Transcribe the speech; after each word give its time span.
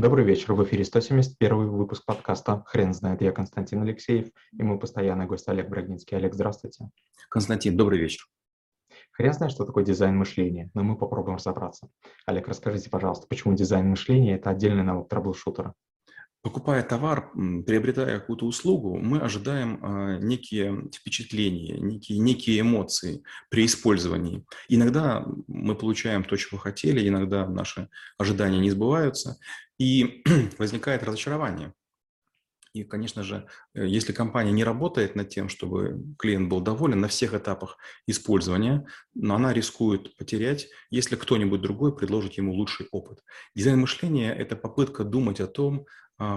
Добрый 0.00 0.24
вечер, 0.24 0.54
в 0.54 0.64
эфире 0.64 0.82
171 0.82 1.68
выпуск 1.68 2.06
подкаста 2.06 2.64
«Хрен 2.68 2.94
знает». 2.94 3.20
Я 3.20 3.32
Константин 3.32 3.82
Алексеев 3.82 4.28
и 4.58 4.62
мой 4.62 4.78
постоянный 4.78 5.26
гость 5.26 5.46
Олег 5.46 5.68
Брагинский. 5.68 6.16
Олег, 6.16 6.32
здравствуйте. 6.32 6.88
Константин, 7.28 7.76
добрый 7.76 7.98
вечер. 7.98 8.26
Хрен 9.10 9.34
знает, 9.34 9.52
что 9.52 9.66
такое 9.66 9.84
дизайн-мышление, 9.84 10.70
но 10.72 10.82
мы 10.84 10.96
попробуем 10.96 11.36
разобраться. 11.36 11.90
Олег, 12.24 12.48
расскажите, 12.48 12.88
пожалуйста, 12.88 13.26
почему 13.28 13.52
дизайн-мышление – 13.52 14.36
это 14.36 14.48
отдельный 14.48 14.84
навык 14.84 15.06
troubleshooter 15.06 15.65
а? 15.65 15.74
Покупая 16.42 16.82
товар, 16.82 17.30
приобретая 17.66 18.18
какую-то 18.18 18.46
услугу, 18.46 18.96
мы 18.96 19.18
ожидаем 19.18 19.84
э, 19.84 20.20
некие 20.22 20.88
впечатления, 20.90 21.78
некие, 21.78 22.18
некие 22.18 22.60
эмоции 22.62 23.22
при 23.50 23.66
использовании. 23.66 24.46
Иногда 24.66 25.26
мы 25.46 25.74
получаем 25.74 26.24
то, 26.24 26.34
чего 26.36 26.56
хотели, 26.56 27.06
иногда 27.06 27.46
наши 27.46 27.90
ожидания 28.16 28.58
не 28.58 28.70
сбываются, 28.70 29.36
и 29.80 30.22
возникает 30.58 31.02
разочарование. 31.02 31.72
И, 32.72 32.84
конечно 32.84 33.24
же, 33.24 33.48
э, 33.74 33.86
если 33.86 34.12
компания 34.12 34.52
не 34.52 34.62
работает 34.62 35.16
над 35.16 35.30
тем, 35.30 35.48
чтобы 35.48 36.04
клиент 36.18 36.48
был 36.48 36.60
доволен 36.60 37.00
на 37.00 37.08
всех 37.08 37.34
этапах 37.34 37.78
использования, 38.06 38.86
но 39.14 39.34
она 39.34 39.52
рискует 39.52 40.16
потерять, 40.16 40.68
если 40.90 41.16
кто-нибудь 41.16 41.62
другой 41.62 41.96
предложит 41.96 42.34
ему 42.34 42.52
лучший 42.52 42.86
опыт. 42.92 43.24
Дизайн 43.56 43.80
мышления– 43.80 44.32
это 44.38 44.54
попытка 44.54 45.02
думать 45.02 45.40
о 45.40 45.48
том, 45.48 45.86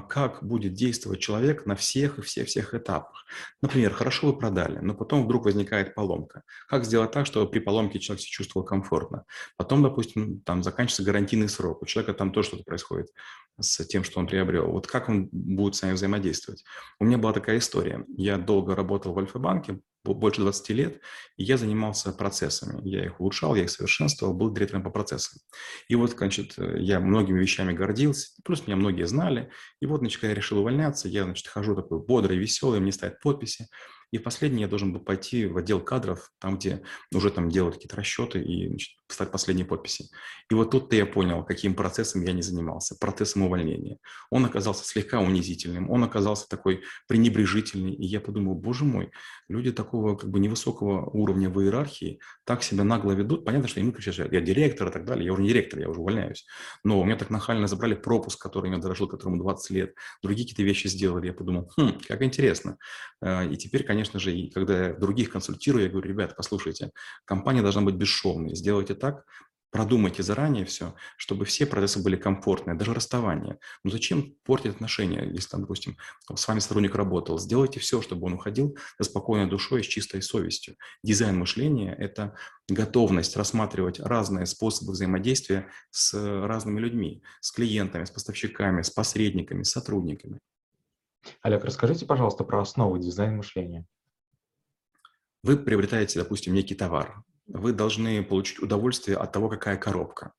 как 0.07 0.43
будет 0.43 0.73
действовать 0.73 1.19
человек 1.19 1.65
на 1.65 1.75
всех 1.75 2.17
и 2.17 2.21
всех-всех 2.21 2.73
этапах. 2.73 3.25
Например, 3.61 3.91
хорошо 3.93 4.27
вы 4.27 4.37
продали, 4.37 4.79
но 4.79 4.93
потом 4.93 5.25
вдруг 5.25 5.45
возникает 5.45 5.93
поломка. 5.93 6.43
Как 6.69 6.85
сделать 6.85 7.11
так, 7.11 7.25
чтобы 7.25 7.51
при 7.51 7.59
поломке 7.59 7.99
человек 7.99 8.21
себя 8.21 8.31
чувствовал 8.31 8.65
комфортно? 8.65 9.25
Потом, 9.57 9.83
допустим, 9.83 10.39
там 10.41 10.63
заканчивается 10.63 11.03
гарантийный 11.03 11.49
срок, 11.49 11.81
у 11.81 11.85
человека 11.85 12.13
там 12.13 12.31
тоже 12.31 12.47
что-то 12.49 12.63
происходит 12.63 13.07
с 13.59 13.85
тем, 13.85 14.03
что 14.03 14.19
он 14.19 14.27
приобрел. 14.27 14.71
Вот 14.71 14.87
как 14.87 15.09
он 15.09 15.29
будет 15.31 15.75
с 15.75 15.81
вами 15.81 15.93
взаимодействовать? 15.93 16.63
У 16.99 17.05
меня 17.05 17.17
была 17.17 17.33
такая 17.33 17.57
история. 17.57 18.05
Я 18.17 18.37
долго 18.37 18.75
работал 18.75 19.13
в 19.13 19.19
Альфа-банке, 19.19 19.79
больше 20.03 20.41
20 20.41 20.69
лет, 20.69 21.01
и 21.37 21.43
я 21.43 21.57
занимался 21.57 22.11
процессами. 22.11 22.81
Я 22.87 23.05
их 23.05 23.21
улучшал, 23.21 23.55
я 23.55 23.63
их 23.63 23.69
совершенствовал, 23.69 24.33
был 24.33 24.51
директором 24.51 24.83
по 24.83 24.89
процессам. 24.89 25.39
И 25.87 25.95
вот, 25.95 26.11
значит, 26.11 26.55
я 26.57 26.99
многими 26.99 27.39
вещами 27.39 27.71
гордился, 27.71 28.31
плюс 28.43 28.67
меня 28.67 28.75
многие 28.75 29.07
знали. 29.07 29.49
И 29.79 29.85
вот, 29.85 29.99
значит, 29.99 30.19
когда 30.19 30.31
я 30.31 30.35
решил 30.35 30.59
увольняться, 30.59 31.07
я, 31.07 31.23
значит, 31.23 31.47
хожу 31.47 31.75
такой 31.75 31.99
бодрый, 31.99 32.37
веселый, 32.37 32.81
мне 32.81 32.91
ставят 32.91 33.21
подписи. 33.21 33.67
И 34.11 34.19
последний 34.19 34.61
я 34.61 34.67
должен 34.67 34.93
был 34.93 34.99
пойти 34.99 35.47
в 35.47 35.57
отдел 35.57 35.79
кадров, 35.79 36.31
там, 36.39 36.57
где 36.57 36.83
уже 37.11 37.31
там 37.31 37.49
делают 37.49 37.75
какие-то 37.75 37.95
расчеты 37.95 38.43
и 38.43 38.67
значит, 38.67 38.91
ставить 39.13 39.31
последние 39.31 39.65
подписи. 39.65 40.09
И 40.49 40.53
вот 40.53 40.71
тут-то 40.71 40.95
я 40.95 41.05
понял, 41.05 41.43
каким 41.43 41.75
процессом 41.75 42.23
я 42.23 42.33
не 42.33 42.41
занимался, 42.41 42.95
процессом 42.99 43.43
увольнения. 43.43 43.97
Он 44.29 44.45
оказался 44.45 44.85
слегка 44.85 45.19
унизительным, 45.19 45.89
он 45.89 46.03
оказался 46.03 46.47
такой 46.47 46.83
пренебрежительный. 47.07 47.93
И 47.93 48.05
я 48.05 48.19
подумал, 48.19 48.55
боже 48.55 48.85
мой, 48.85 49.11
люди 49.47 49.71
такого 49.71 50.15
как 50.15 50.29
бы 50.29 50.39
невысокого 50.39 51.09
уровня 51.09 51.49
в 51.49 51.61
иерархии 51.61 52.19
так 52.45 52.63
себя 52.63 52.83
нагло 52.83 53.11
ведут. 53.11 53.45
Понятно, 53.45 53.67
что 53.67 53.79
ему 53.79 53.91
кричат, 53.91 54.31
я 54.31 54.41
директор 54.41 54.87
и 54.87 54.91
так 54.91 55.05
далее. 55.05 55.25
Я 55.25 55.33
уже 55.33 55.41
не 55.41 55.49
директор, 55.49 55.79
я 55.79 55.89
уже 55.89 55.99
увольняюсь. 55.99 56.45
Но 56.83 56.99
у 56.99 57.03
меня 57.03 57.15
так 57.15 57.29
нахально 57.29 57.67
забрали 57.67 57.93
пропуск, 57.93 58.41
который 58.41 58.71
я 58.71 58.77
дорожил, 58.77 59.07
которому 59.07 59.37
20 59.37 59.69
лет. 59.71 59.95
Другие 60.21 60.47
какие-то 60.47 60.63
вещи 60.63 60.87
сделали. 60.87 61.27
Я 61.27 61.33
подумал, 61.33 61.71
хм, 61.77 61.99
как 62.07 62.21
интересно. 62.21 62.77
Э, 63.21 63.47
и 63.47 63.55
теперь, 63.57 63.83
конечно, 63.83 64.19
же, 64.19 64.49
когда 64.53 64.87
я 64.87 64.93
других 64.93 65.29
консультирую, 65.29 65.83
я 65.83 65.89
говорю, 65.89 66.09
ребята, 66.09 66.33
послушайте, 66.35 66.91
компания 67.25 67.61
должна 67.61 67.81
быть 67.81 67.95
бесшовной, 67.95 68.55
сделайте 68.55 68.95
так, 69.03 69.25
продумайте 69.69 70.23
заранее 70.23 70.63
все, 70.63 70.95
чтобы 71.17 71.43
все 71.43 71.65
процессы 71.65 72.01
были 72.01 72.15
комфортные, 72.15 72.77
даже 72.77 72.93
расставание. 72.93 73.59
Ну 73.83 73.91
зачем 73.91 74.37
портить 74.45 74.75
отношения, 74.75 75.25
если 75.25 75.49
там, 75.49 75.61
допустим, 75.61 75.97
с 76.33 76.47
вами 76.47 76.59
сотрудник 76.59 76.95
работал? 76.95 77.37
Сделайте 77.37 77.81
все, 77.81 78.01
чтобы 78.01 78.27
он 78.27 78.33
уходил 78.33 78.77
со 78.97 79.03
спокойной 79.03 79.49
душой 79.49 79.81
и 79.81 79.83
с 79.83 79.87
чистой 79.87 80.21
совестью. 80.21 80.77
Дизайн 81.03 81.37
мышления– 81.37 81.93
это 81.99 82.33
готовность 82.69 83.35
рассматривать 83.35 83.99
разные 83.99 84.45
способы 84.45 84.93
взаимодействия 84.93 85.69
с 85.89 86.13
разными 86.13 86.79
людьми, 86.79 87.21
с 87.41 87.51
клиентами, 87.51 88.05
с 88.05 88.11
поставщиками, 88.11 88.83
с 88.83 88.89
посредниками, 88.89 89.63
с 89.63 89.71
сотрудниками. 89.71 90.39
Олег, 91.41 91.65
расскажите, 91.65 92.05
пожалуйста, 92.05 92.45
про 92.45 92.61
основы 92.61 92.99
дизайна 92.99 93.35
мышления. 93.35 93.85
Вы 95.41 95.57
приобретаете, 95.57 96.19
допустим, 96.19 96.53
некий 96.53 96.75
товар. 96.75 97.21
Вы 97.47 97.73
должны 97.73 98.23
получить 98.23 98.59
удовольствие 98.59 99.17
от 99.17 99.31
того, 99.31 99.49
какая 99.49 99.77
коробка 99.77 100.33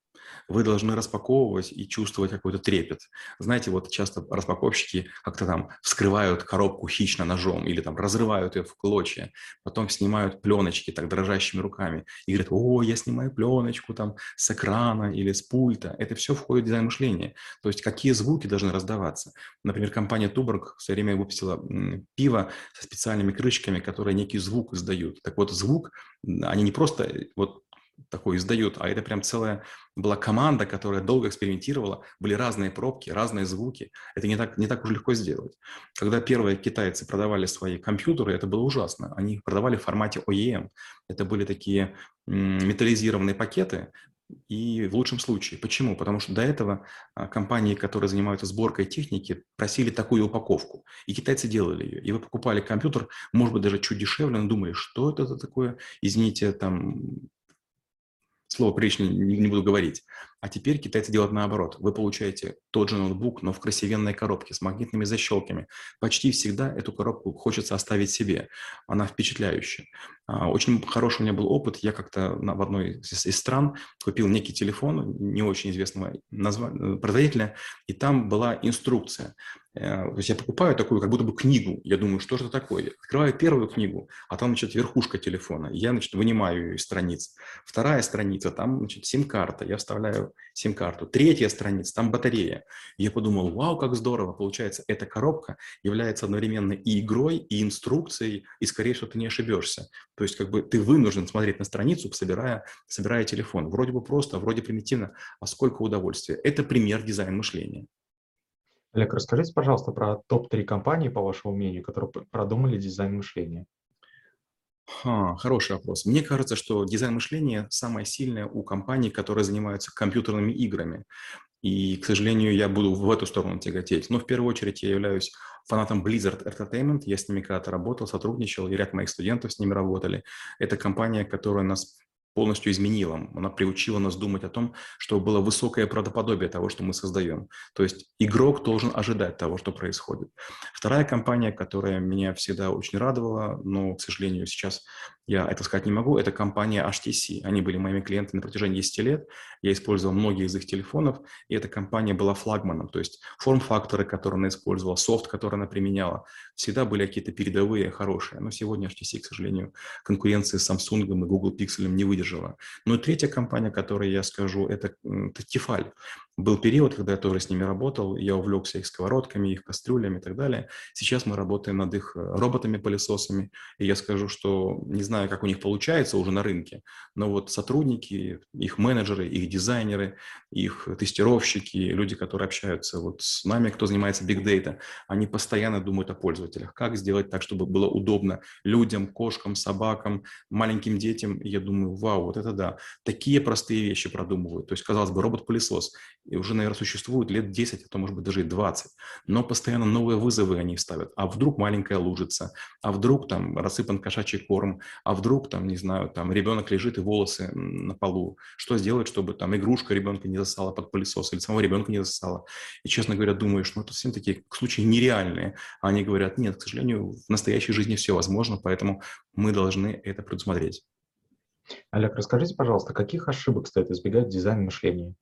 вы 0.47 0.63
должны 0.63 0.95
распаковывать 0.95 1.71
и 1.71 1.87
чувствовать 1.87 2.31
какой-то 2.31 2.59
трепет. 2.59 2.99
Знаете, 3.39 3.71
вот 3.71 3.89
часто 3.91 4.25
распаковщики 4.29 5.09
как-то 5.23 5.45
там 5.45 5.69
вскрывают 5.81 6.43
коробку 6.43 6.87
хищно 6.87 7.25
ножом 7.25 7.67
или 7.67 7.81
там 7.81 7.95
разрывают 7.95 8.55
ее 8.55 8.63
в 8.63 8.75
клочья, 8.75 9.31
потом 9.63 9.89
снимают 9.89 10.41
пленочки 10.41 10.91
так 10.91 11.07
дрожащими 11.07 11.61
руками 11.61 12.05
и 12.25 12.33
говорят, 12.33 12.47
о, 12.51 12.81
я 12.81 12.95
снимаю 12.95 13.33
пленочку 13.33 13.93
там 13.93 14.15
с 14.35 14.51
экрана 14.51 15.13
или 15.13 15.31
с 15.31 15.41
пульта. 15.41 15.95
Это 15.97 16.15
все 16.15 16.35
входит 16.35 16.65
в 16.65 16.67
дизайн 16.67 16.85
мышления. 16.85 17.35
То 17.61 17.69
есть 17.69 17.81
какие 17.81 18.11
звуки 18.11 18.47
должны 18.47 18.71
раздаваться. 18.71 19.31
Например, 19.63 19.91
компания 19.91 20.29
Туборг 20.29 20.75
в 20.77 20.81
свое 20.81 20.95
время 20.95 21.15
выпустила 21.15 21.61
пиво 22.15 22.51
со 22.73 22.83
специальными 22.83 23.31
крышками, 23.31 23.79
которые 23.79 24.13
некий 24.13 24.37
звук 24.37 24.73
издают. 24.73 25.21
Так 25.21 25.37
вот, 25.37 25.51
звук, 25.51 25.91
они 26.43 26.63
не 26.63 26.71
просто 26.71 27.11
вот 27.35 27.63
такой 28.09 28.37
издают, 28.37 28.77
а 28.79 28.89
это 28.89 29.01
прям 29.01 29.21
целая 29.21 29.63
была 29.95 30.15
команда, 30.15 30.65
которая 30.65 31.01
долго 31.01 31.27
экспериментировала, 31.27 32.03
были 32.19 32.33
разные 32.33 32.69
пробки, 32.69 33.09
разные 33.09 33.45
звуки. 33.45 33.91
Это 34.15 34.27
не 34.27 34.35
так, 34.35 34.57
не 34.57 34.67
так 34.67 34.83
уж 34.83 34.91
легко 34.91 35.13
сделать. 35.13 35.57
Когда 35.97 36.19
первые 36.19 36.57
китайцы 36.57 37.07
продавали 37.07 37.45
свои 37.45 37.77
компьютеры, 37.77 38.33
это 38.33 38.47
было 38.47 38.61
ужасно. 38.61 39.13
Они 39.15 39.35
их 39.35 39.43
продавали 39.43 39.77
в 39.77 39.83
формате 39.83 40.21
OEM. 40.27 40.69
Это 41.09 41.25
были 41.25 41.45
такие 41.45 41.95
металлизированные 42.27 43.35
пакеты, 43.35 43.89
и 44.49 44.87
в 44.87 44.95
лучшем 44.95 45.19
случае. 45.19 45.59
Почему? 45.59 45.95
Потому 45.95 46.19
что 46.19 46.33
до 46.33 46.41
этого 46.41 46.85
а, 47.13 47.27
компании, 47.27 47.75
которые 47.75 48.09
занимаются 48.09 48.45
сборкой 48.45 48.85
техники, 48.85 49.43
просили 49.55 49.89
такую 49.89 50.25
упаковку. 50.25 50.83
И 51.05 51.13
китайцы 51.13 51.47
делали 51.47 51.85
ее. 51.85 52.01
И 52.01 52.11
вы 52.11 52.19
покупали 52.19 52.59
компьютер, 52.61 53.07
может 53.33 53.53
быть, 53.53 53.61
даже 53.63 53.79
чуть 53.79 53.99
дешевле, 53.99 54.39
но 54.39 54.47
думали, 54.47 54.73
что 54.73 55.11
это 55.11 55.37
такое, 55.37 55.77
извините, 56.01 56.51
там 56.53 57.29
слово 58.55 58.73
прилично 58.73 59.03
не, 59.03 59.37
не 59.37 59.47
буду 59.47 59.63
говорить. 59.63 60.03
А 60.45 60.47
теперь 60.47 60.77
китайцы 60.77 61.11
делают 61.11 61.31
наоборот. 61.31 61.77
Вы 61.79 61.91
получаете 61.91 62.57
тот 62.69 62.91
же 62.91 62.97
ноутбук, 62.97 63.41
но 63.41 63.51
в 63.51 63.59
красивенной 63.59 64.13
коробке 64.13 64.53
с 64.53 64.61
магнитными 64.61 65.03
защелками. 65.03 65.65
Почти 65.99 66.29
всегда 66.29 66.71
эту 66.71 66.93
коробку 66.93 67.33
хочется 67.33 67.73
оставить 67.73 68.11
себе. 68.11 68.49
Она 68.85 69.07
впечатляющая. 69.07 69.87
А, 70.27 70.47
очень 70.51 70.79
хороший 70.85 71.21
у 71.21 71.23
меня 71.23 71.33
был 71.33 71.47
опыт. 71.47 71.77
Я 71.77 71.91
как-то 71.91 72.35
в 72.39 72.61
одной 72.61 72.99
из 73.01 73.35
стран 73.35 73.75
купил 74.03 74.27
некий 74.27 74.53
телефон 74.53 75.15
не 75.17 75.41
очень 75.41 75.71
известного 75.71 76.13
производителя, 76.29 77.55
и 77.87 77.93
там 77.93 78.29
была 78.29 78.59
инструкция. 78.61 79.33
Э, 79.75 80.09
то 80.09 80.17
есть 80.17 80.29
я 80.29 80.35
покупаю 80.35 80.75
такую, 80.75 81.01
как 81.01 81.09
будто 81.09 81.23
бы 81.23 81.35
книгу. 81.35 81.81
Я 81.83 81.97
думаю, 81.97 82.19
что 82.19 82.37
же 82.37 82.45
это 82.45 82.59
такое? 82.59 82.93
Открываю 83.01 83.33
первую 83.33 83.67
книгу, 83.67 84.09
а 84.29 84.37
там, 84.37 84.49
значит, 84.49 84.73
верхушка 84.73 85.17
телефона. 85.17 85.69
Я, 85.71 85.91
значит, 85.91 86.13
вынимаю 86.13 86.67
ее 86.67 86.75
из 86.75 86.83
страниц. 86.83 87.35
Вторая 87.65 88.01
страница, 88.01 88.51
там, 88.51 88.79
значит, 88.79 89.05
сим-карта. 89.05 89.65
Я 89.65 89.77
вставляю 89.77 90.33
сим-карту. 90.53 91.05
Третья 91.05 91.49
страница, 91.49 91.93
там 91.93 92.11
батарея. 92.11 92.63
Я 92.97 93.11
подумал, 93.11 93.51
вау, 93.51 93.77
как 93.77 93.95
здорово. 93.95 94.33
Получается, 94.33 94.83
эта 94.87 95.05
коробка 95.05 95.57
является 95.83 96.25
одновременно 96.25 96.73
и 96.73 97.01
игрой, 97.01 97.37
и 97.37 97.61
инструкцией, 97.61 98.45
и, 98.59 98.65
скорее 98.65 98.93
всего, 98.93 99.07
ты 99.07 99.17
не 99.17 99.27
ошибешься. 99.27 99.89
То 100.15 100.23
есть, 100.23 100.37
как 100.37 100.49
бы 100.49 100.61
ты 100.61 100.81
вынужден 100.81 101.27
смотреть 101.27 101.59
на 101.59 101.65
страницу, 101.65 102.11
собирая, 102.13 102.65
собирая 102.87 103.25
телефон. 103.25 103.69
Вроде 103.69 103.91
бы 103.91 104.01
просто, 104.01 104.39
вроде 104.39 104.61
примитивно, 104.61 105.13
а 105.39 105.45
сколько 105.45 105.81
удовольствия. 105.81 106.35
Это 106.35 106.63
пример 106.63 107.03
дизайна 107.03 107.33
мышления. 107.33 107.85
Олег, 108.93 109.13
расскажите, 109.13 109.51
пожалуйста, 109.53 109.91
про 109.91 110.21
топ-3 110.27 110.63
компании, 110.63 111.09
по 111.09 111.21
вашему 111.21 111.53
мнению, 111.53 111.83
которые 111.83 112.09
продумали 112.31 112.77
дизайн 112.77 113.17
мышления. 113.17 113.65
Ха, 114.87 115.35
хороший 115.37 115.73
вопрос. 115.73 116.05
Мне 116.05 116.21
кажется, 116.21 116.55
что 116.55 116.85
дизайн 116.85 117.15
мышления 117.15 117.67
самое 117.69 118.05
сильное 118.05 118.45
у 118.45 118.63
компаний, 118.63 119.09
которые 119.09 119.43
занимаются 119.43 119.91
компьютерными 119.93 120.51
играми. 120.51 121.03
И, 121.61 121.97
к 121.97 122.05
сожалению, 122.05 122.53
я 122.55 122.69
буду 122.69 122.93
в 122.93 123.09
эту 123.09 123.25
сторону 123.25 123.59
тяготеть. 123.59 124.11
Но 124.11 124.19
в 124.19 124.27
первую 124.27 124.49
очередь 124.49 124.83
я 124.83 124.91
являюсь 124.91 125.31
фанатом 125.67 126.05
Blizzard 126.05 126.45
Entertainment. 126.45 127.01
Я 127.05 127.17
с 127.17 127.27
ними 127.27 127.41
когда-то 127.41 127.71
работал, 127.71 128.05
сотрудничал, 128.05 128.67
и 128.67 128.75
ряд 128.75 128.93
моих 128.93 129.09
студентов 129.09 129.53
с 129.53 129.59
ними 129.59 129.73
работали. 129.73 130.23
Это 130.59 130.77
компания, 130.77 131.25
которая 131.25 131.63
нас 131.63 131.97
полностью 132.35 132.71
изменила. 132.71 133.27
Она 133.33 133.49
приучила 133.49 133.97
нас 133.97 134.15
думать 134.15 134.43
о 134.43 134.49
том, 134.49 134.75
что 134.99 135.19
было 135.19 135.39
высокое 135.39 135.87
правдоподобие 135.87 136.49
того, 136.49 136.69
что 136.69 136.83
мы 136.83 136.93
создаем. 136.93 137.47
То 137.73 137.81
есть 137.83 138.11
игрок 138.19 138.63
должен 138.63 138.91
ожидать 138.93 139.37
того, 139.37 139.57
что 139.57 139.71
происходит. 139.71 140.29
Вторая 140.73 141.05
компания, 141.05 141.51
которая 141.51 141.99
меня 141.99 142.33
всегда 142.33 142.71
очень 142.71 142.99
радовала, 142.99 143.59
но, 143.63 143.95
к 143.95 144.01
сожалению, 144.01 144.45
сейчас 144.45 144.83
я 145.27 145.47
это 145.47 145.63
сказать 145.63 145.85
не 145.85 145.91
могу, 145.91 146.17
это 146.17 146.31
компания 146.31 146.85
HTC. 146.87 147.41
Они 147.43 147.61
были 147.61 147.77
моими 147.77 148.01
клиентами 148.01 148.37
на 148.37 148.41
протяжении 148.41 148.77
10 148.77 148.97
лет. 148.99 149.27
Я 149.61 149.71
использовал 149.71 150.13
многие 150.13 150.45
из 150.45 150.55
их 150.55 150.65
телефонов, 150.65 151.19
и 151.47 151.55
эта 151.55 151.67
компания 151.67 152.13
была 152.13 152.33
флагманом. 152.33 152.89
То 152.89 152.99
есть 152.99 153.19
форм-факторы, 153.39 154.05
которые 154.05 154.37
она 154.37 154.49
использовала, 154.49 154.95
софт, 154.95 155.27
который 155.27 155.55
она 155.55 155.65
применяла, 155.65 156.25
всегда 156.55 156.85
были 156.85 157.05
какие-то 157.05 157.31
передовые, 157.31 157.89
хорошие. 157.89 158.39
Но 158.39 158.51
сегодня 158.51 158.87
HTC, 158.87 159.19
к 159.19 159.25
сожалению, 159.25 159.73
конкуренции 160.03 160.57
с 160.57 160.69
Samsung 160.69 161.01
и 161.01 161.05
Google 161.05 161.55
Pixel 161.55 161.87
не 161.87 162.03
выдержала. 162.03 162.57
Ну 162.85 162.95
и 162.95 162.97
третья 162.99 163.27
компания, 163.27 163.71
которой 163.71 164.11
я 164.11 164.21
скажу, 164.21 164.67
это 164.67 164.93
Tefal. 165.03 165.91
Был 166.37 166.57
период, 166.57 166.95
когда 166.95 167.13
я 167.13 167.17
тоже 167.17 167.39
с 167.39 167.49
ними 167.49 167.63
работал, 167.63 168.17
я 168.17 168.35
увлекся 168.35 168.79
их 168.79 168.87
сковородками, 168.87 169.53
их 169.53 169.63
кастрюлями 169.63 170.17
и 170.17 170.21
так 170.21 170.35
далее. 170.35 170.67
Сейчас 170.93 171.25
мы 171.25 171.37
работаем 171.37 171.77
над 171.77 171.93
их 171.93 172.11
э, 172.17 172.19
роботами-пылесосами, 172.19 173.51
и 173.77 173.85
я 173.85 173.95
скажу, 173.95 174.27
что 174.27 174.83
не 174.85 175.01
знаю, 175.01 175.29
как 175.29 175.43
у 175.43 175.47
них 175.47 175.61
получается 175.61 176.17
уже 176.17 176.31
на 176.31 176.43
рынке, 176.43 176.81
но 177.15 177.29
вот 177.29 177.51
сотрудники, 177.51 178.41
их 178.53 178.77
менеджеры, 178.77 179.29
их 179.29 179.47
дизайнеры, 179.47 180.17
их 180.51 180.89
тестировщики, 180.99 181.77
люди, 181.77 182.15
которые 182.15 182.47
общаются 182.47 182.99
вот 182.99 183.21
с 183.21 183.45
нами, 183.45 183.69
кто 183.69 183.85
занимается 183.85 184.25
big 184.25 184.43
data, 184.43 184.79
они 185.07 185.27
постоянно 185.27 185.79
думают 185.79 186.09
о 186.09 186.15
пользователях, 186.15 186.73
как 186.73 186.97
сделать 186.97 187.29
так, 187.29 187.43
чтобы 187.43 187.65
было 187.65 187.87
удобно 187.87 188.41
людям, 188.65 189.07
кошкам, 189.07 189.55
собакам, 189.55 190.23
маленьким 190.49 190.97
детям. 190.97 191.37
И 191.37 191.47
я 191.47 191.61
думаю, 191.61 191.95
вау, 191.95 192.25
вот 192.25 192.35
это 192.35 192.51
да, 192.51 192.77
такие 193.03 193.39
простые 193.39 193.83
вещи 193.83 194.09
продумывают. 194.09 194.67
То 194.67 194.73
есть, 194.73 194.83
казалось 194.83 195.11
бы, 195.11 195.21
робот-пылесос 195.21 195.93
и 196.25 196.35
уже, 196.37 196.55
наверное, 196.55 196.77
существует 196.77 197.29
лет 197.29 197.51
10, 197.51 197.85
а 197.85 197.87
то, 197.87 197.97
может 197.97 198.15
быть, 198.15 198.25
даже 198.25 198.41
и 198.41 198.43
20. 198.43 198.91
Но 199.27 199.43
постоянно 199.43 199.85
новые 199.85 200.17
вызовы 200.17 200.57
они 200.57 200.75
ставят. 200.75 201.11
А 201.15 201.27
вдруг 201.27 201.57
маленькая 201.57 201.99
лужица? 201.99 202.51
А 202.81 202.91
вдруг 202.91 203.27
там 203.27 203.57
рассыпан 203.57 203.99
кошачий 203.99 204.39
корм? 204.39 204.81
А 205.03 205.13
вдруг 205.13 205.49
там, 205.49 205.67
не 205.67 205.77
знаю, 205.77 206.09
там 206.09 206.31
ребенок 206.31 206.71
лежит 206.71 206.97
и 206.97 207.01
волосы 207.01 207.51
на 207.53 207.93
полу? 207.93 208.37
Что 208.57 208.77
сделать, 208.77 209.07
чтобы 209.07 209.35
там 209.35 209.55
игрушка 209.55 209.93
ребенка 209.93 210.27
не 210.27 210.37
засала 210.37 210.71
под 210.71 210.91
пылесос 210.91 211.31
или 211.31 211.39
самого 211.39 211.61
ребенка 211.61 211.91
не 211.91 212.03
засала? 212.03 212.45
И, 212.83 212.89
честно 212.89 213.15
говоря, 213.15 213.35
думаешь, 213.35 213.75
ну, 213.75 213.83
это 213.83 213.93
совсем 213.93 214.11
такие 214.11 214.43
случаи 214.51 214.81
нереальные. 214.81 215.55
А 215.81 215.89
они 215.89 216.03
говорят, 216.03 216.39
нет, 216.39 216.57
к 216.57 216.61
сожалению, 216.61 217.11
в 217.11 217.29
настоящей 217.29 217.73
жизни 217.73 217.95
все 217.95 218.15
возможно, 218.15 218.57
поэтому 218.57 219.03
мы 219.35 219.51
должны 219.51 220.01
это 220.03 220.23
предусмотреть. 220.23 220.83
Олег, 221.91 222.15
расскажите, 222.15 222.55
пожалуйста, 222.55 222.93
каких 222.93 223.27
ошибок 223.27 223.67
стоит 223.67 223.89
избегать 223.91 224.27
в 224.27 224.29
дизайне 224.29 224.63
мышления? 224.63 225.15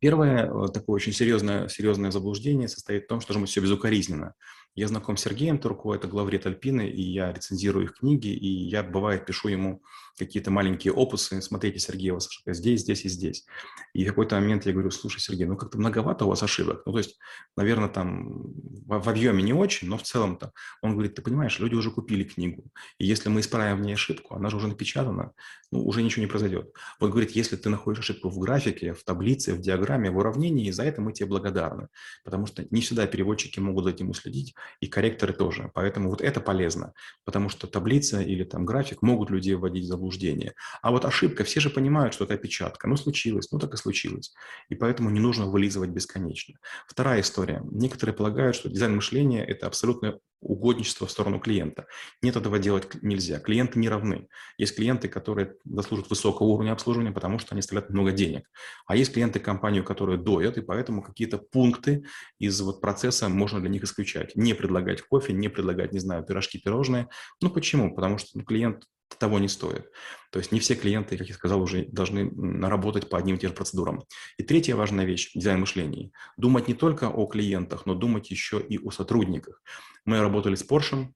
Первое, 0.00 0.46
э, 0.46 0.68
такое 0.72 0.96
очень 0.96 1.12
серьезное, 1.12 1.68
серьезное 1.68 2.10
заблуждение 2.10 2.68
состоит 2.68 3.04
в 3.04 3.08
том, 3.08 3.20
что 3.20 3.28
должно 3.28 3.42
быть 3.42 3.50
все 3.50 3.60
безукоризненно. 3.60 4.34
Я 4.74 4.88
знаком 4.88 5.16
с 5.16 5.22
Сергеем 5.22 5.58
Турко, 5.58 5.94
это 5.94 6.06
главред 6.08 6.46
Альпины, 6.46 6.88
и 6.88 7.02
я 7.02 7.32
рецензирую 7.32 7.86
их 7.86 7.94
книги, 7.94 8.28
и 8.28 8.46
я, 8.46 8.82
бывает, 8.82 9.26
пишу 9.26 9.48
ему 9.48 9.82
какие-то 10.16 10.50
маленькие 10.50 10.92
опусы. 10.92 11.42
Смотрите, 11.42 11.80
Сергей, 11.80 12.10
у 12.10 12.14
вас 12.14 12.28
ошибка 12.28 12.54
здесь, 12.54 12.82
здесь 12.82 13.04
и 13.04 13.08
здесь. 13.08 13.46
И 13.94 14.04
в 14.04 14.08
какой-то 14.08 14.36
момент 14.36 14.66
я 14.66 14.72
говорю, 14.72 14.90
слушай, 14.90 15.18
Сергей, 15.18 15.46
ну 15.46 15.56
как-то 15.56 15.78
многовато 15.78 16.24
у 16.24 16.28
вас 16.28 16.42
ошибок. 16.42 16.82
Ну, 16.86 16.92
то 16.92 16.98
есть, 16.98 17.18
наверное, 17.56 17.88
там 17.88 18.42
в, 18.86 19.00
в 19.02 19.08
объеме 19.08 19.42
не 19.42 19.52
очень, 19.52 19.88
но 19.88 19.98
в 19.98 20.02
целом-то. 20.02 20.52
Он 20.82 20.92
говорит, 20.92 21.14
ты 21.14 21.22
понимаешь, 21.22 21.58
люди 21.58 21.74
уже 21.74 21.90
купили 21.90 22.22
книгу, 22.22 22.64
и 22.98 23.06
если 23.06 23.28
мы 23.28 23.40
исправим 23.40 23.78
в 23.78 23.80
ней 23.80 23.94
ошибку, 23.94 24.34
она 24.34 24.50
же 24.50 24.56
уже 24.56 24.68
напечатана, 24.68 25.32
ну, 25.72 25.84
уже 25.84 26.02
ничего 26.02 26.22
не 26.22 26.28
произойдет. 26.28 26.72
Он 27.00 27.10
говорит, 27.10 27.32
если 27.32 27.56
ты 27.56 27.68
находишь 27.70 28.00
ошибку 28.00 28.28
в 28.28 28.38
графике, 28.38 28.92
в 28.92 29.02
таблице, 29.04 29.54
в 29.54 29.60
диаграмме, 29.60 29.89
в 29.98 30.16
уравнении, 30.16 30.70
за 30.70 30.84
это 30.84 31.00
мы 31.00 31.12
тебе 31.12 31.28
благодарны, 31.28 31.88
потому 32.24 32.46
что 32.46 32.64
не 32.70 32.80
всегда 32.80 33.06
переводчики 33.06 33.60
могут 33.60 33.84
за 33.84 33.90
этим 33.90 34.10
уследить, 34.10 34.54
и 34.80 34.86
корректоры 34.86 35.32
тоже. 35.32 35.70
Поэтому 35.74 36.10
вот 36.10 36.20
это 36.20 36.40
полезно, 36.40 36.92
потому 37.24 37.48
что 37.48 37.66
таблица 37.66 38.20
или 38.20 38.44
там 38.44 38.64
график 38.64 39.02
могут 39.02 39.30
людей 39.30 39.54
вводить 39.54 39.84
в 39.84 39.88
заблуждение. 39.88 40.54
А 40.82 40.90
вот 40.90 41.04
ошибка, 41.04 41.44
все 41.44 41.60
же 41.60 41.70
понимают, 41.70 42.14
что 42.14 42.24
это 42.24 42.34
опечатка. 42.34 42.88
Ну, 42.88 42.96
случилось, 42.96 43.50
ну 43.50 43.58
так 43.58 43.74
и 43.74 43.76
случилось. 43.76 44.32
И 44.68 44.74
поэтому 44.74 45.10
не 45.10 45.20
нужно 45.20 45.46
вылизывать 45.46 45.90
бесконечно. 45.90 46.54
Вторая 46.86 47.20
история. 47.20 47.62
Некоторые 47.70 48.14
полагают, 48.14 48.56
что 48.56 48.68
дизайн 48.68 48.94
мышления– 48.94 49.44
это 49.46 49.66
абсолютно 49.66 50.18
угодничество 50.40 51.06
в 51.06 51.10
сторону 51.10 51.38
клиента. 51.38 51.86
Нет, 52.22 52.36
этого 52.36 52.58
делать 52.58 53.02
нельзя. 53.02 53.38
Клиенты 53.38 53.78
не 53.78 53.88
равны. 53.88 54.28
Есть 54.58 54.76
клиенты, 54.76 55.08
которые 55.08 55.54
заслужат 55.64 56.08
высокого 56.08 56.48
уровня 56.48 56.72
обслуживания, 56.72 57.12
потому 57.12 57.38
что 57.38 57.52
они 57.52 57.60
оставляют 57.60 57.90
много 57.90 58.12
денег. 58.12 58.48
А 58.86 58.96
есть 58.96 59.12
клиенты 59.12 59.38
компанию, 59.38 59.84
которые 59.84 60.18
доят, 60.18 60.58
и 60.58 60.62
поэтому 60.62 61.02
какие-то 61.02 61.38
пункты 61.38 62.04
из 62.38 62.60
вот 62.60 62.80
процесса 62.80 63.28
можно 63.28 63.60
для 63.60 63.68
них 63.68 63.84
исключать. 63.84 64.34
Не 64.34 64.54
предлагать 64.54 65.02
кофе, 65.02 65.32
не 65.32 65.48
предлагать, 65.48 65.92
не 65.92 65.98
знаю, 65.98 66.24
пирожки, 66.24 66.58
пирожные. 66.58 67.08
Ну 67.40 67.50
почему? 67.50 67.94
Потому 67.94 68.18
что 68.18 68.30
ну, 68.34 68.44
клиент 68.44 68.84
того 69.18 69.38
не 69.38 69.48
стоит. 69.48 69.90
То 70.30 70.38
есть 70.38 70.52
не 70.52 70.60
все 70.60 70.74
клиенты, 70.74 71.16
как 71.16 71.28
я 71.28 71.34
сказал, 71.34 71.60
уже 71.60 71.84
должны 71.86 72.30
работать 72.66 73.08
по 73.08 73.18
одним 73.18 73.36
и 73.36 73.38
тем 73.38 73.50
же 73.50 73.56
процедурам. 73.56 74.04
И 74.38 74.42
третья 74.42 74.76
важная 74.76 75.04
вещь– 75.04 75.32
дизайн 75.34 75.60
мышления. 75.60 76.10
Думать 76.36 76.68
не 76.68 76.74
только 76.74 77.08
о 77.08 77.26
клиентах, 77.26 77.86
но 77.86 77.94
думать 77.94 78.30
еще 78.30 78.60
и 78.60 78.78
о 78.78 78.90
сотрудниках. 78.90 79.62
Мы 80.04 80.20
работали 80.20 80.54
с 80.54 80.64
Porsche, 80.64 81.08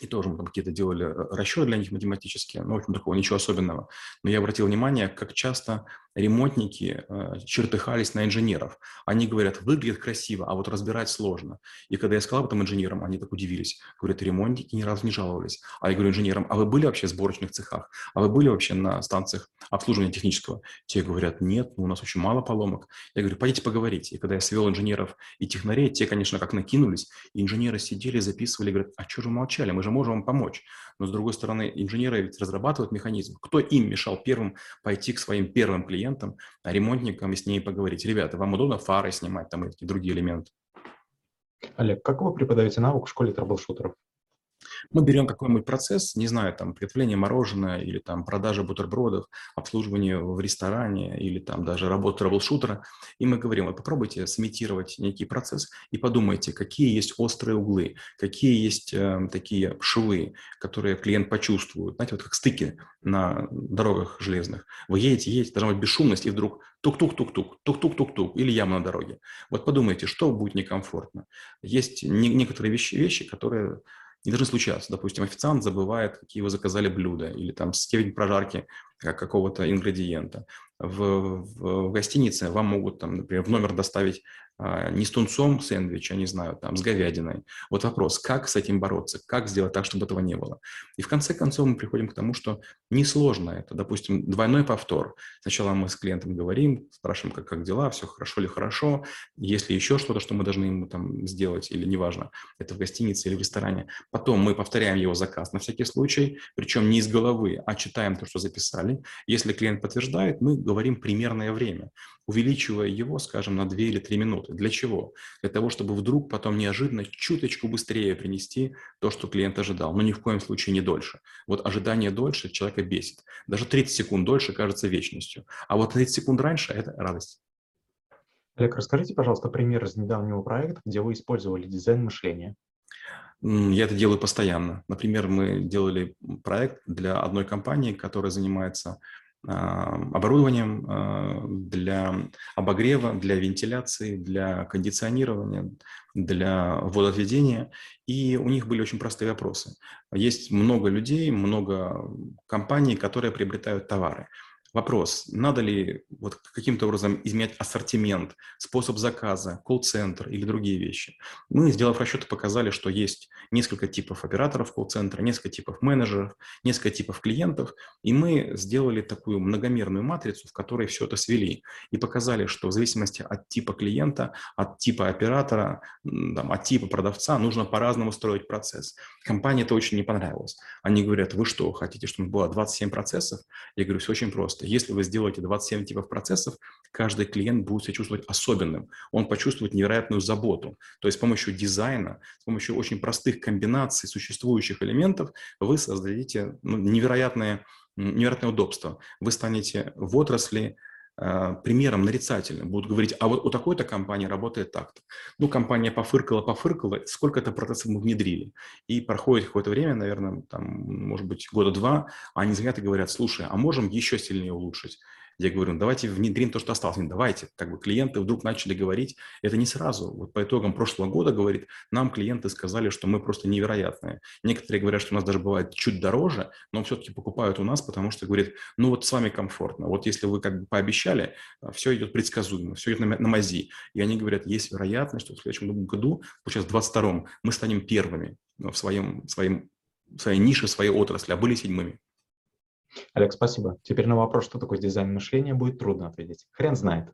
и 0.00 0.06
тоже 0.06 0.28
мы 0.28 0.36
там 0.36 0.46
какие-то 0.46 0.72
делали 0.72 1.06
э, 1.06 1.34
расчеты 1.34 1.66
для 1.66 1.76
них 1.76 1.92
математические, 1.92 2.64
но, 2.64 2.74
в 2.74 2.78
общем, 2.78 2.94
такого 2.94 3.14
ничего 3.14 3.36
особенного. 3.36 3.88
Но 4.22 4.30
я 4.30 4.38
обратил 4.38 4.66
внимание, 4.66 5.08
как 5.08 5.32
часто 5.32 5.86
ремонтники 6.14 7.04
э, 7.08 7.38
чертыхались 7.44 8.14
на 8.14 8.24
инженеров. 8.24 8.78
Они 9.06 9.26
говорят, 9.26 9.62
выглядит 9.62 9.98
красиво, 9.98 10.46
а 10.50 10.54
вот 10.54 10.68
разбирать 10.68 11.08
сложно. 11.08 11.58
И 11.88 11.96
когда 11.96 12.16
я 12.16 12.20
сказал 12.20 12.40
об 12.40 12.46
этом 12.46 12.62
инженерам, 12.62 13.04
они 13.04 13.18
так 13.18 13.32
удивились. 13.32 13.80
Говорят, 14.00 14.22
ремонтники 14.22 14.74
ни 14.74 14.82
разу 14.82 15.06
не 15.06 15.12
жаловались. 15.12 15.62
А 15.80 15.88
я 15.88 15.94
говорю 15.94 16.10
инженерам, 16.10 16.46
а 16.50 16.56
вы 16.56 16.66
были 16.66 16.86
вообще 16.86 17.06
в 17.06 17.10
сборочных 17.10 17.50
цехах? 17.50 17.90
А 18.14 18.20
вы 18.20 18.28
были 18.28 18.48
вообще 18.48 18.74
на 18.74 19.00
станциях 19.02 19.48
обслуживания 19.70 20.12
технического? 20.12 20.60
Те 20.86 21.02
говорят, 21.02 21.40
нет, 21.40 21.72
ну, 21.76 21.84
у 21.84 21.86
нас 21.86 22.02
очень 22.02 22.20
мало 22.20 22.42
поломок. 22.42 22.88
Я 23.14 23.22
говорю, 23.22 23.36
пойдите 23.36 23.62
поговорить. 23.62 24.12
И 24.12 24.18
когда 24.18 24.34
я 24.34 24.40
свел 24.40 24.68
инженеров 24.68 25.16
и 25.38 25.46
технарей, 25.46 25.90
те, 25.90 26.06
конечно, 26.06 26.38
как 26.38 26.52
накинулись. 26.52 27.10
Инженеры 27.34 27.78
сидели, 27.78 28.20
записывали, 28.20 28.70
говорят, 28.70 28.92
а 28.96 29.08
что 29.08 29.22
же 29.22 29.28
молчали? 29.30 29.70
Мы 29.70 29.82
же 29.82 29.90
можем 29.90 30.14
вам 30.14 30.24
помочь. 30.24 30.62
Но, 30.98 31.06
с 31.06 31.10
другой 31.10 31.32
стороны, 31.32 31.72
инженеры 31.74 32.22
ведь 32.22 32.38
разрабатывают 32.38 32.92
механизм. 32.92 33.36
Кто 33.40 33.58
им 33.58 33.88
мешал 33.88 34.22
первым 34.22 34.56
пойти 34.82 35.12
к 35.12 35.18
своим 35.18 35.52
первым 35.52 35.84
клиентам 35.84 36.01
клиентам, 36.02 36.36
ремонтникам 36.64 37.32
и 37.32 37.36
с 37.36 37.46
ними 37.46 37.60
поговорить. 37.60 38.04
Ребята, 38.04 38.36
вам 38.36 38.54
удобно 38.54 38.78
фары 38.78 39.12
снимать 39.12 39.48
там 39.48 39.68
и 39.68 39.84
другие 39.84 40.14
элементы? 40.14 40.50
Олег, 41.76 42.02
как 42.02 42.22
вы 42.22 42.34
преподаете 42.34 42.80
навык 42.80 43.06
в 43.06 43.08
школе 43.08 43.32
troubleshooter 43.32 43.83
ов? 43.83 43.94
Мы 44.90 45.02
берем 45.02 45.26
какой-нибудь 45.26 45.64
процесс, 45.64 46.16
не 46.16 46.26
знаю, 46.26 46.54
там, 46.54 46.74
приготовление 46.74 47.16
мороженого 47.16 47.80
или 47.80 47.98
там 47.98 48.24
продажа 48.24 48.62
бутербродов, 48.62 49.26
обслуживание 49.54 50.18
в 50.18 50.40
ресторане 50.40 51.18
или 51.18 51.38
там 51.38 51.64
даже 51.64 51.88
работа 51.88 52.18
troubleshooter 52.18 52.74
а, 52.74 52.82
и 53.18 53.26
мы 53.26 53.38
говорим, 53.38 53.66
вот 53.66 53.76
попробуйте 53.76 54.26
сымитировать 54.26 54.96
некий 54.98 55.24
процесс 55.24 55.70
и 55.90 55.98
подумайте, 55.98 56.52
какие 56.52 56.94
есть 56.94 57.14
острые 57.18 57.56
углы, 57.56 57.96
какие 58.18 58.62
есть 58.62 58.92
э, 58.94 59.28
такие 59.30 59.76
швы, 59.80 60.34
которые 60.60 60.96
клиент 60.96 61.28
почувствует. 61.28 61.96
Знаете, 61.96 62.14
вот 62.14 62.22
как 62.22 62.34
стыки 62.34 62.78
на 63.02 63.48
дорогах 63.50 64.16
железных. 64.20 64.66
Вы 64.88 65.00
едете, 65.00 65.30
едете, 65.30 65.52
должна 65.52 65.72
быть 65.72 65.82
бесшумность, 65.82 66.26
и 66.26 66.30
вдруг 66.30 66.62
тук-тук-тук-тук, 66.82 67.60
тук-тук-тук-тук, 67.62 68.36
или 68.36 68.50
яма 68.50 68.78
на 68.78 68.84
дороге. 68.84 69.18
Вот 69.50 69.64
подумайте, 69.64 70.06
что 70.06 70.32
будет 70.32 70.54
некомфортно. 70.54 71.26
Есть 71.62 72.02
не, 72.02 72.28
некоторые 72.28 72.72
вещи, 72.72 72.94
вещи, 72.94 73.24
которые 73.28 73.80
не 74.24 74.30
должны 74.30 74.46
случаться. 74.46 74.92
Допустим, 74.92 75.24
официант 75.24 75.62
забывает, 75.62 76.18
какие 76.18 76.42
вы 76.42 76.50
заказали 76.50 76.88
блюда, 76.88 77.30
или 77.30 77.52
там 77.52 77.72
степень 77.72 78.12
прожарки 78.12 78.66
какого-то 78.98 79.68
ингредиента. 79.70 80.46
В, 80.78 81.42
в, 81.42 81.88
в 81.88 81.92
гостинице 81.92 82.50
вам 82.50 82.66
могут, 82.66 83.00
там, 83.00 83.14
например, 83.14 83.44
в 83.44 83.50
номер 83.50 83.72
доставить 83.72 84.22
не 84.90 85.04
с 85.04 85.10
тунцом 85.10 85.60
сэндвич, 85.60 86.10
я 86.10 86.16
не 86.16 86.26
знаю, 86.26 86.56
там, 86.56 86.76
с 86.76 86.82
говядиной. 86.82 87.42
Вот 87.70 87.84
вопрос, 87.84 88.18
как 88.18 88.48
с 88.48 88.56
этим 88.56 88.80
бороться, 88.80 89.20
как 89.26 89.48
сделать 89.48 89.72
так, 89.72 89.84
чтобы 89.84 90.04
этого 90.04 90.20
не 90.20 90.36
было. 90.36 90.60
И 90.96 91.02
в 91.02 91.08
конце 91.08 91.34
концов 91.34 91.66
мы 91.66 91.76
приходим 91.76 92.08
к 92.08 92.14
тому, 92.14 92.34
что 92.34 92.60
несложно 92.90 93.50
это. 93.50 93.74
Допустим, 93.74 94.28
двойной 94.30 94.64
повтор. 94.64 95.14
Сначала 95.40 95.74
мы 95.74 95.88
с 95.88 95.96
клиентом 95.96 96.36
говорим, 96.36 96.88
спрашиваем, 96.90 97.34
как, 97.34 97.46
как 97.46 97.62
дела, 97.64 97.90
все 97.90 98.06
хорошо 98.06 98.40
ли 98.40 98.46
хорошо, 98.46 99.04
если 99.36 99.74
еще 99.74 99.98
что-то, 99.98 100.20
что 100.20 100.34
мы 100.34 100.44
должны 100.44 100.66
ему 100.66 100.86
там 100.86 101.26
сделать, 101.26 101.70
или 101.70 101.84
неважно, 101.84 102.30
это 102.58 102.74
в 102.74 102.78
гостинице 102.78 103.28
или 103.28 103.36
в 103.36 103.38
ресторане. 103.38 103.88
Потом 104.10 104.40
мы 104.40 104.54
повторяем 104.54 104.96
его 104.96 105.14
заказ 105.14 105.52
на 105.52 105.58
всякий 105.58 105.84
случай, 105.84 106.38
причем 106.54 106.90
не 106.90 106.98
из 106.98 107.08
головы, 107.08 107.62
а 107.66 107.74
читаем 107.74 108.16
то, 108.16 108.26
что 108.26 108.38
записали. 108.38 109.02
Если 109.26 109.52
клиент 109.52 109.80
подтверждает, 109.80 110.40
мы 110.40 110.56
говорим 110.56 110.96
примерное 110.96 111.52
время, 111.52 111.90
увеличивая 112.26 112.88
его, 112.88 113.18
скажем, 113.18 113.56
на 113.56 113.68
2 113.68 113.78
или 113.78 113.98
3 113.98 114.16
минуты. 114.16 114.51
Для 114.52 114.70
чего? 114.70 115.14
Для 115.40 115.50
того, 115.50 115.70
чтобы 115.70 115.94
вдруг 115.94 116.30
потом 116.30 116.58
неожиданно 116.58 117.04
чуточку 117.04 117.68
быстрее 117.68 118.14
принести 118.14 118.74
то, 119.00 119.10
что 119.10 119.28
клиент 119.28 119.58
ожидал, 119.58 119.92
но 119.94 120.02
ни 120.02 120.12
в 120.12 120.20
коем 120.20 120.40
случае 120.40 120.74
не 120.74 120.80
дольше. 120.80 121.20
Вот 121.46 121.66
ожидание 121.66 122.10
дольше 122.10 122.48
человека 122.48 122.82
бесит. 122.82 123.24
Даже 123.46 123.66
30 123.66 123.94
секунд 123.94 124.24
дольше 124.24 124.52
кажется 124.52 124.88
вечностью. 124.88 125.44
А 125.68 125.76
вот 125.76 125.92
30 125.92 126.14
секунд 126.14 126.40
раньше– 126.40 126.72
это 126.74 126.92
радость. 126.96 127.40
Олег, 128.56 128.76
расскажите, 128.76 129.14
пожалуйста, 129.14 129.48
пример 129.48 129.84
из 129.84 129.96
недавнего 129.96 130.42
проекта, 130.42 130.80
где 130.84 131.00
вы 131.00 131.14
использовали 131.14 131.66
дизайн 131.66 132.04
мышления. 132.04 132.54
Я 133.40 133.86
это 133.86 133.96
делаю 133.96 134.20
постоянно. 134.20 134.84
Например, 134.86 135.26
мы 135.26 135.60
делали 135.60 136.14
проект 136.44 136.80
для 136.86 137.18
одной 137.20 137.44
компании, 137.44 137.92
которая 137.92 138.30
занимается 138.30 139.00
оборудованием 139.44 140.86
а, 140.88 141.44
для 141.48 142.30
обогрева, 142.54 143.12
для 143.14 143.34
вентиляции, 143.36 144.16
для 144.16 144.64
кондиционирования, 144.64 145.70
для 146.14 146.76
водоотведения. 146.76 147.70
И 148.06 148.36
у 148.36 148.48
них 148.48 148.66
были 148.66 148.80
очень 148.80 148.98
простые 148.98 149.30
вопросы. 149.30 149.76
Есть 150.14 150.50
много 150.52 150.88
людей, 150.88 151.30
много 151.30 152.08
компаний, 152.46 152.96
которые 152.96 153.32
приобретают 153.32 153.88
товары. 153.88 154.28
Вопрос, 154.72 155.28
надо 155.30 155.60
ли 155.60 156.04
вот 156.08 156.36
каким-то 156.54 156.86
образом 156.86 157.20
изменять 157.24 157.54
ассортимент, 157.58 158.34
способ 158.56 158.96
заказа, 158.96 159.60
колл-центр 159.66 160.30
или 160.30 160.46
другие 160.46 160.78
вещи. 160.78 161.18
Мы, 161.50 161.70
сделав 161.72 162.00
расчеты, 162.00 162.26
показали, 162.26 162.70
что 162.70 162.88
есть 162.88 163.28
несколько 163.50 163.86
типов 163.86 164.24
операторов 164.24 164.72
колл-центра, 164.72 165.20
несколько 165.20 165.50
типов 165.50 165.82
менеджеров, 165.82 166.32
несколько 166.64 166.90
типов 166.90 167.20
клиентов, 167.20 167.74
и 168.02 168.14
мы 168.14 168.52
сделали 168.54 169.02
такую 169.02 169.40
многомерную 169.40 170.02
матрицу, 170.02 170.48
в 170.48 170.52
которой 170.52 170.86
все 170.86 171.04
это 171.04 171.16
свели, 171.16 171.62
и 171.90 171.98
показали, 171.98 172.46
что 172.46 172.68
в 172.68 172.72
зависимости 172.72 173.22
от 173.28 173.48
типа 173.50 173.74
клиента, 173.74 174.32
от 174.56 174.78
типа 174.78 175.08
оператора, 175.08 175.82
там, 176.02 176.50
от 176.50 176.64
типа 176.64 176.86
продавца 176.86 177.38
нужно 177.38 177.66
по-разному 177.66 178.10
строить 178.10 178.48
процесс. 178.48 178.96
Компании 179.24 179.64
это 179.64 179.74
очень 179.74 179.98
не 179.98 180.02
понравилось. 180.02 180.56
Они 180.82 181.04
говорят, 181.04 181.34
вы 181.34 181.44
что, 181.44 181.70
хотите, 181.72 182.06
чтобы 182.06 182.30
было 182.30 182.48
27 182.48 182.88
процессов? 182.88 183.40
Я 183.76 183.84
говорю, 183.84 184.00
все 184.00 184.12
очень 184.12 184.32
просто 184.32 184.61
просто. 184.62 184.66
Если 184.66 184.92
вы 184.92 185.02
сделаете 185.02 185.40
27 185.40 185.84
типов 185.84 186.08
процессов, 186.08 186.54
каждый 186.92 187.26
клиент 187.26 187.66
будет 187.66 187.84
себя 187.84 187.94
чувствовать 187.94 188.24
особенным. 188.28 188.88
Он 189.12 189.26
почувствует 189.28 189.74
невероятную 189.74 190.20
заботу. 190.20 190.78
То 191.00 191.08
есть 191.08 191.18
с 191.18 191.20
помощью 191.20 191.54
дизайна, 191.54 192.20
с 192.40 192.44
помощью 192.44 192.76
очень 192.76 193.00
простых 193.00 193.40
комбинаций 193.40 194.08
существующих 194.08 194.82
элементов 194.82 195.30
вы 195.60 195.78
создадите 195.78 196.58
ну, 196.62 196.76
невероятное, 196.78 197.64
невероятное 197.96 198.50
удобство. 198.50 198.98
Вы 199.20 199.32
станете 199.32 199.92
в 199.96 200.16
отрасли 200.16 200.76
примером 201.16 202.04
нарицательным. 202.04 202.70
Будут 202.70 202.90
говорить, 202.90 203.14
а 203.20 203.28
вот 203.28 203.44
у 203.44 203.50
такой-то 203.50 203.84
компании 203.84 204.26
работает 204.26 204.72
так-то. 204.72 205.02
Ну, 205.38 205.48
компания 205.48 205.90
пофыркала, 205.90 206.40
пофыркала, 206.40 207.00
сколько-то 207.06 207.52
процессов 207.52 207.92
мы 207.92 208.00
внедрили. 208.00 208.52
И 208.86 209.00
проходит 209.00 209.46
какое-то 209.46 209.70
время, 209.70 209.94
наверное, 209.94 210.42
там, 210.48 210.64
может 210.64 211.26
быть, 211.26 211.48
года 211.52 211.70
два, 211.70 212.08
а 212.34 212.40
они 212.40 212.54
звонят 212.54 212.78
и 212.78 212.82
говорят, 212.82 213.10
слушай, 213.10 213.46
а 213.48 213.56
можем 213.56 213.88
еще 213.90 214.18
сильнее 214.18 214.52
улучшить? 214.52 214.98
Я 215.38 215.50
говорю, 215.50 215.72
«Ну, 215.72 215.78
давайте 215.78 216.08
внедрим 216.08 216.50
то, 216.50 216.58
что 216.58 216.72
осталось. 216.72 216.98
давайте. 217.00 217.48
Как 217.56 217.70
бы 217.70 217.78
клиенты 217.78 218.20
вдруг 218.20 218.44
начали 218.44 218.74
говорить, 218.74 219.16
это 219.42 219.56
не 219.56 219.66
сразу. 219.66 220.12
Вот 220.12 220.32
по 220.32 220.42
итогам 220.42 220.72
прошлого 220.72 221.08
года, 221.08 221.32
говорит, 221.32 221.66
нам 221.90 222.10
клиенты 222.10 222.48
сказали, 222.48 222.90
что 222.90 223.06
мы 223.06 223.20
просто 223.20 223.48
невероятные. 223.48 224.20
Некоторые 224.42 224.80
говорят, 224.80 225.02
что 225.02 225.14
у 225.14 225.16
нас 225.16 225.24
даже 225.24 225.38
бывает 225.38 225.74
чуть 225.74 226.00
дороже, 226.00 226.50
но 226.72 226.84
все-таки 226.84 227.12
покупают 227.12 227.58
у 227.58 227.64
нас, 227.64 227.82
потому 227.82 228.10
что, 228.10 228.26
говорит, 228.26 228.54
ну 228.76 228.90
вот 228.90 229.04
с 229.04 229.12
вами 229.12 229.28
комфортно. 229.28 229.86
Вот 229.86 230.06
если 230.06 230.26
вы 230.26 230.40
как 230.40 230.60
бы 230.60 230.66
пообещали, 230.66 231.34
все 231.72 231.94
идет 231.94 232.12
предсказуемо, 232.12 232.74
все 232.74 232.92
идет 232.92 233.00
на, 233.00 233.18
на 233.18 233.28
мази. 233.28 233.70
И 233.94 234.00
они 234.00 234.16
говорят, 234.16 234.46
есть 234.46 234.72
вероятность, 234.72 235.26
что 235.26 235.34
в 235.34 235.40
следующем 235.40 235.86
году, 235.86 236.22
сейчас 236.48 236.64
в 236.64 236.74
22-м, 236.74 237.26
мы 237.42 237.52
станем 237.52 237.86
первыми 237.86 238.36
в 238.58 238.74
своем, 238.74 239.26
своем, 239.28 239.68
в 240.06 240.20
своей 240.20 240.38
нише, 240.38 240.68
своей 240.68 240.90
отрасли, 240.90 241.32
а 241.32 241.36
были 241.36 241.54
седьмыми. 241.54 241.98
Олег, 243.14 243.32
спасибо. 243.32 243.78
Теперь 243.82 244.06
на 244.06 244.16
вопрос, 244.16 244.44
что 244.44 244.58
такое 244.58 244.78
дизайн 244.78 245.12
мышления, 245.12 245.54
будет 245.54 245.78
трудно 245.78 246.06
ответить. 246.06 246.46
Хрен 246.52 246.76
знает. 246.76 247.08